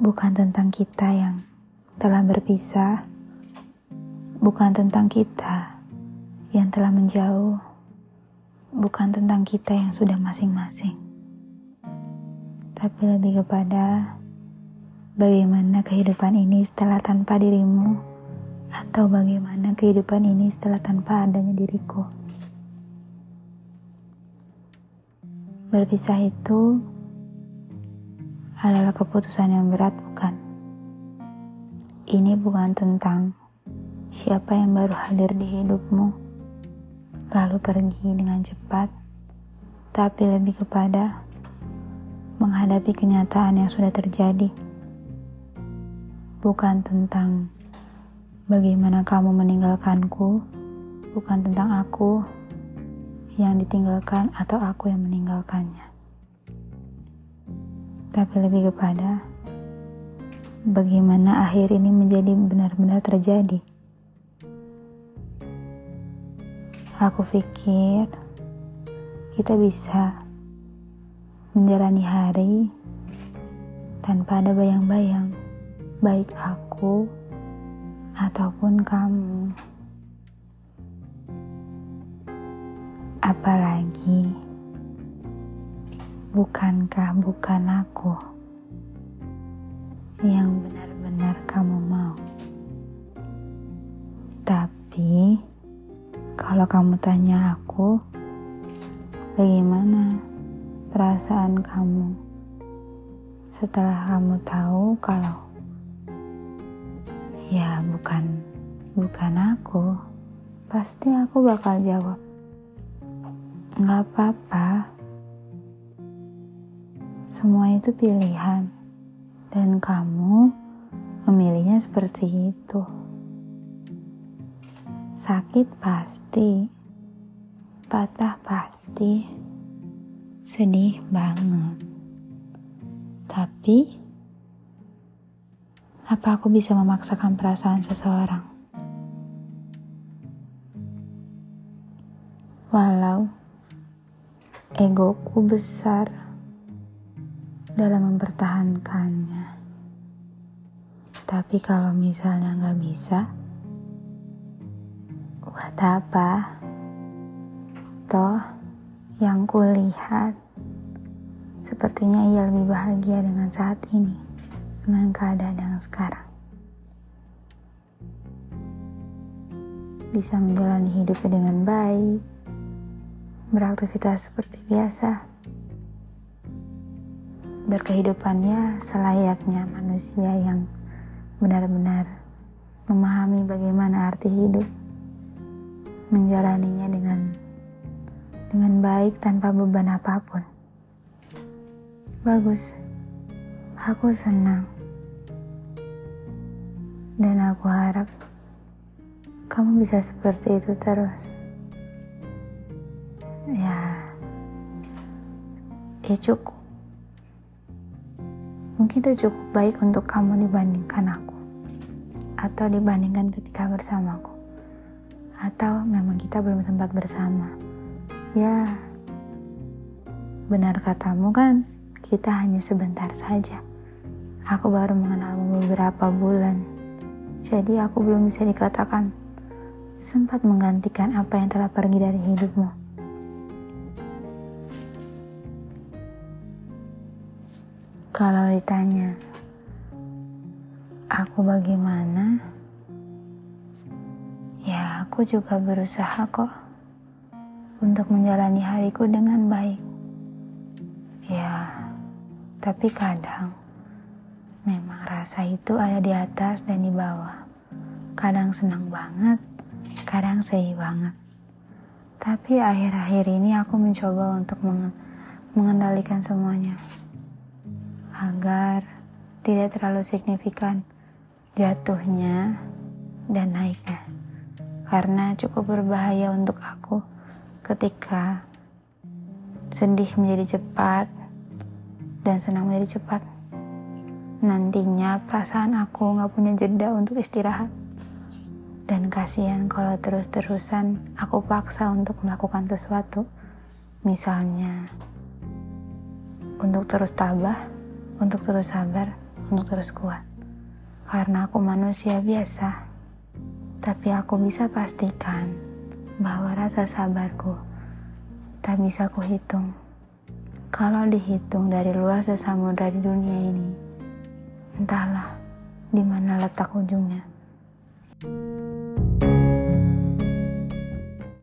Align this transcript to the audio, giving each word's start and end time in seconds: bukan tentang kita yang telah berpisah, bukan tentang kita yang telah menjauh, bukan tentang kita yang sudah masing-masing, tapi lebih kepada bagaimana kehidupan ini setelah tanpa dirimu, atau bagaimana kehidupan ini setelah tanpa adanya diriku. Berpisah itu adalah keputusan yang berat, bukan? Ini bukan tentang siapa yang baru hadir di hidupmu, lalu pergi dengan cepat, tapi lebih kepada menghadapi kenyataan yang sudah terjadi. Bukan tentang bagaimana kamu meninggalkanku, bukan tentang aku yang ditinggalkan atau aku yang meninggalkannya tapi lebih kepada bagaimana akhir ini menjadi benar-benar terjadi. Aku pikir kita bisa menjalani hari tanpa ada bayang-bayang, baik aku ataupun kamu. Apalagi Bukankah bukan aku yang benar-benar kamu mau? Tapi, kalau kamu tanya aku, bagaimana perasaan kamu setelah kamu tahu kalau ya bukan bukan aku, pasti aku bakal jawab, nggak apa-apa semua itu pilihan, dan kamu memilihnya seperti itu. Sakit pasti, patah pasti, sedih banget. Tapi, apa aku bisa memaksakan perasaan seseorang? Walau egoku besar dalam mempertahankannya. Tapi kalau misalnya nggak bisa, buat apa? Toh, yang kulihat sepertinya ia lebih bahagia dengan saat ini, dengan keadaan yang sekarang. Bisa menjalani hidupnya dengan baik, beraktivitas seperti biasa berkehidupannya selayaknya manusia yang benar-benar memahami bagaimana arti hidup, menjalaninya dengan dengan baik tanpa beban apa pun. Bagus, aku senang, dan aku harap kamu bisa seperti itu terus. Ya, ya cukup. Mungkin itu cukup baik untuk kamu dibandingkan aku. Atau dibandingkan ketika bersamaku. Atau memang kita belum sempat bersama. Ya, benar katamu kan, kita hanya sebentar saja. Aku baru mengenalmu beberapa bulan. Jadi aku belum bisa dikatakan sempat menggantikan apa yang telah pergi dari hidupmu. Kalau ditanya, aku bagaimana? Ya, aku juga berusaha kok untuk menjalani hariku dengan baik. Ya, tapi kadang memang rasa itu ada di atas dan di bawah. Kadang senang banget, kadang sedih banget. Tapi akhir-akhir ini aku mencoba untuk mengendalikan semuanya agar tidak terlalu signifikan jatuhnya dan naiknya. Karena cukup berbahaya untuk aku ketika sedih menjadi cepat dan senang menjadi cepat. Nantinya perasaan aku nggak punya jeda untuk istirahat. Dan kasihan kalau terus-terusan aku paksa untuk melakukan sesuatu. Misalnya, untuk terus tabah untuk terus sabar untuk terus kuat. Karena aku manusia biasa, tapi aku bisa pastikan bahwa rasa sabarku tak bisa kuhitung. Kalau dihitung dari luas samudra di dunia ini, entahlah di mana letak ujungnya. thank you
bukan 0.00 0.32
tentang 0.32 0.72
kita 0.72 1.12
yang 1.12 1.44
telah 2.00 2.24
berpisah, 2.24 3.04
bukan 4.40 4.72
tentang 4.72 5.12
kita 5.12 5.76
yang 6.56 6.72
telah 6.72 6.88
menjauh, 6.88 7.60
bukan 8.72 9.12
tentang 9.12 9.44
kita 9.44 9.76
yang 9.76 9.92
sudah 9.92 10.16
masing-masing, 10.16 10.96
tapi 12.72 13.12
lebih 13.12 13.44
kepada 13.44 14.16
bagaimana 15.20 15.84
kehidupan 15.84 16.32
ini 16.32 16.64
setelah 16.64 16.96
tanpa 17.04 17.36
dirimu, 17.36 18.00
atau 18.72 19.04
bagaimana 19.04 19.76
kehidupan 19.76 20.24
ini 20.24 20.48
setelah 20.48 20.80
tanpa 20.80 21.28
adanya 21.28 21.52
diriku. 21.52 22.08
Berpisah 25.68 26.24
itu 26.24 26.80
adalah 28.60 28.92
keputusan 28.92 29.56
yang 29.56 29.72
berat, 29.72 29.96
bukan? 29.96 30.36
Ini 32.04 32.36
bukan 32.36 32.76
tentang 32.76 33.32
siapa 34.12 34.52
yang 34.52 34.76
baru 34.76 34.92
hadir 34.92 35.32
di 35.32 35.48
hidupmu, 35.48 36.12
lalu 37.32 37.56
pergi 37.56 38.12
dengan 38.12 38.44
cepat, 38.44 38.92
tapi 39.96 40.28
lebih 40.28 40.60
kepada 40.60 41.24
menghadapi 42.36 42.92
kenyataan 42.92 43.64
yang 43.64 43.70
sudah 43.72 43.88
terjadi. 43.88 44.52
Bukan 46.44 46.84
tentang 46.84 47.48
bagaimana 48.44 49.00
kamu 49.08 49.40
meninggalkanku, 49.40 50.44
bukan 51.16 51.38
tentang 51.48 51.80
aku 51.80 52.20
yang 53.40 53.56
ditinggalkan 53.56 54.28
atau 54.36 54.60
aku 54.60 54.92
yang 54.92 55.00
meninggalkannya 55.00 55.99
tapi 58.10 58.42
lebih 58.42 58.74
kepada 58.74 59.22
bagaimana 60.66 61.46
akhir 61.46 61.70
ini 61.70 61.94
menjadi 61.94 62.34
benar-benar 62.34 62.98
terjadi. 62.98 63.62
Aku 66.98 67.22
pikir 67.22 68.10
kita 69.38 69.54
bisa 69.56 70.20
menjalani 71.54 72.04
hari 72.04 72.54
tanpa 74.02 74.42
ada 74.42 74.52
bayang-bayang, 74.52 75.32
baik 76.02 76.28
aku 76.34 77.06
ataupun 78.18 78.82
kamu. 78.82 79.54
Apalagi 83.22 84.49
Bukankah 86.30 87.18
bukan 87.18 87.82
aku 87.82 88.14
yang 90.22 90.62
benar-benar 90.62 91.34
kamu 91.42 91.74
mau? 91.90 92.14
Tapi, 94.46 95.42
kalau 96.38 96.70
kamu 96.70 96.94
tanya 97.02 97.58
aku, 97.58 97.98
bagaimana 99.34 100.22
perasaan 100.94 101.66
kamu 101.66 102.14
setelah 103.50 104.14
kamu 104.14 104.38
tahu 104.46 104.94
kalau 105.02 105.34
ya 107.50 107.82
bukan 107.90 108.38
bukan 108.94 109.34
aku, 109.58 109.98
pasti 110.70 111.10
aku 111.10 111.42
bakal 111.42 111.74
jawab, 111.82 112.22
nggak 113.82 114.06
apa-apa 114.14 114.99
semua 117.30 117.70
itu 117.70 117.94
pilihan, 117.94 118.66
dan 119.54 119.78
kamu 119.78 120.50
memilihnya 121.30 121.78
seperti 121.78 122.50
itu. 122.50 122.82
Sakit 125.14 125.78
pasti, 125.78 126.66
patah 127.86 128.34
pasti, 128.42 129.30
sedih 130.42 130.98
banget. 131.06 131.78
Tapi, 133.30 133.78
apa 136.10 136.34
aku 136.34 136.50
bisa 136.50 136.74
memaksakan 136.74 137.38
perasaan 137.38 137.86
seseorang? 137.86 138.42
Walau 142.74 143.30
egoku 144.74 145.46
besar 145.46 146.29
dalam 147.78 148.14
mempertahankannya. 148.14 149.46
Tapi 151.30 151.56
kalau 151.62 151.94
misalnya 151.94 152.58
nggak 152.58 152.78
bisa, 152.82 153.30
buat 155.46 155.78
apa? 155.78 156.58
Toh, 158.10 158.42
yang 159.22 159.46
kulihat 159.46 160.34
sepertinya 161.62 162.26
ia 162.34 162.50
lebih 162.50 162.66
bahagia 162.66 163.22
dengan 163.22 163.46
saat 163.54 163.78
ini, 163.94 164.18
dengan 164.82 165.14
keadaan 165.14 165.54
yang 165.54 165.78
sekarang. 165.78 166.26
Bisa 170.10 170.42
menjalani 170.42 170.90
hidupnya 170.90 171.30
dengan 171.38 171.62
baik, 171.62 172.18
beraktivitas 173.54 174.26
seperti 174.26 174.58
biasa 174.66 175.29
berkehidupannya 177.70 178.82
selayaknya 178.82 179.62
manusia 179.70 180.26
yang 180.42 180.66
benar-benar 181.38 182.02
memahami 182.90 183.46
bagaimana 183.46 184.10
arti 184.10 184.26
hidup, 184.26 184.66
menjalaninya 186.10 186.90
dengan 186.90 187.30
dengan 188.50 188.82
baik 188.82 189.22
tanpa 189.22 189.54
beban 189.54 189.86
apa 189.86 190.18
pun. 190.26 190.42
Bagus, 192.26 192.74
aku 193.78 194.10
senang, 194.10 194.66
dan 197.22 197.38
aku 197.54 197.70
harap 197.70 198.10
kamu 199.46 199.86
bisa 199.86 200.02
seperti 200.02 200.58
itu 200.58 200.74
terus. 200.74 201.22
Ya, 203.46 203.78
ya 206.02 206.18
cukup. 206.18 206.59
Mungkin 208.90 209.06
itu 209.06 209.30
cukup 209.30 209.46
baik 209.54 209.76
untuk 209.86 210.02
kamu 210.02 210.50
dibandingkan 210.50 211.14
aku. 211.14 211.38
Atau 212.34 212.66
dibandingkan 212.66 213.30
ketika 213.30 213.70
bersamaku. 213.70 214.34
Atau 215.38 215.86
memang 215.86 216.18
kita 216.18 216.42
belum 216.42 216.58
sempat 216.58 216.90
bersama. 216.90 217.54
Ya, 218.34 218.66
benar 220.50 220.82
katamu 220.82 221.30
kan, 221.30 221.62
kita 222.02 222.34
hanya 222.34 222.58
sebentar 222.58 223.06
saja. 223.14 223.62
Aku 224.50 224.74
baru 224.74 224.98
mengenalmu 224.98 225.62
beberapa 225.70 226.10
bulan. 226.10 226.58
Jadi 227.46 227.78
aku 227.78 228.02
belum 228.02 228.26
bisa 228.26 228.42
dikatakan 228.42 229.14
sempat 230.02 230.42
menggantikan 230.42 231.14
apa 231.14 231.38
yang 231.38 231.46
telah 231.46 231.70
pergi 231.70 231.98
dari 232.10 232.18
hidupmu. 232.18 232.79
Kalau 238.20 238.52
ditanya, 238.52 239.16
aku 241.08 241.40
bagaimana? 241.40 242.36
Ya, 244.60 245.08
aku 245.08 245.24
juga 245.24 245.56
berusaha 245.56 246.28
kok 246.28 246.52
untuk 247.80 248.12
menjalani 248.12 248.60
hariku 248.60 249.08
dengan 249.08 249.48
baik. 249.48 249.80
Ya, 251.32 251.72
tapi 252.60 252.92
kadang 252.92 253.56
memang 254.68 255.00
rasa 255.08 255.48
itu 255.48 255.80
ada 255.80 255.96
di 256.04 256.12
atas 256.12 256.68
dan 256.68 256.84
di 256.84 256.92
bawah. 256.92 257.48
Kadang 258.20 258.52
senang 258.52 258.92
banget, 258.92 259.40
kadang 260.04 260.44
sedih 260.44 260.76
banget. 260.76 261.16
Tapi 262.20 262.60
akhir-akhir 262.60 263.32
ini 263.32 263.56
aku 263.56 263.80
mencoba 263.80 264.36
untuk 264.36 264.60
mengendalikan 265.56 266.20
semuanya 266.20 266.76
agar 268.20 268.84
tidak 269.40 269.72
terlalu 269.72 270.04
signifikan 270.04 270.84
jatuhnya 271.56 272.60
dan 273.32 273.56
naiknya. 273.56 274.04
Karena 274.84 275.32
cukup 275.40 275.72
berbahaya 275.72 276.28
untuk 276.28 276.60
aku 276.60 277.00
ketika 277.64 278.44
sedih 279.72 280.12
menjadi 280.20 280.60
cepat 280.60 281.08
dan 282.20 282.36
senang 282.44 282.68
menjadi 282.68 283.00
cepat. 283.00 283.24
Nantinya 284.44 285.24
perasaan 285.24 285.72
aku 285.80 286.20
nggak 286.20 286.32
punya 286.36 286.52
jeda 286.60 286.92
untuk 286.92 287.16
istirahat. 287.16 287.72
Dan 288.84 289.08
kasihan 289.08 289.64
kalau 289.70 289.96
terus-terusan 289.96 291.16
aku 291.16 291.40
paksa 291.40 291.88
untuk 291.88 292.20
melakukan 292.20 292.68
sesuatu. 292.68 293.24
Misalnya, 294.02 294.90
untuk 296.58 296.88
terus 296.90 297.14
tabah 297.14 297.79
untuk 298.20 298.44
terus 298.44 298.70
sabar 298.70 299.16
untuk 299.48 299.66
terus 299.74 299.90
kuat. 299.90 300.22
Karena 301.10 301.50
aku 301.50 301.58
manusia 301.58 302.22
biasa, 302.22 302.86
tapi 303.82 304.14
aku 304.14 304.38
bisa 304.38 304.70
pastikan 304.70 305.50
bahwa 306.22 306.54
rasa 306.54 306.86
sabarku 306.86 307.58
tak 308.62 308.78
bisa 308.78 309.10
kuhitung. 309.10 309.74
Kalau 310.70 311.02
dihitung 311.10 311.66
dari 311.66 311.90
luas 311.90 312.30
samudra 312.38 312.94
di 312.94 313.02
dunia 313.02 313.50
ini, 313.50 313.72
entahlah 314.78 315.34
di 315.90 316.04
mana 316.06 316.38
letak 316.38 316.70
ujungnya. 316.70 317.26
thank 318.20 318.36
you 318.36 318.59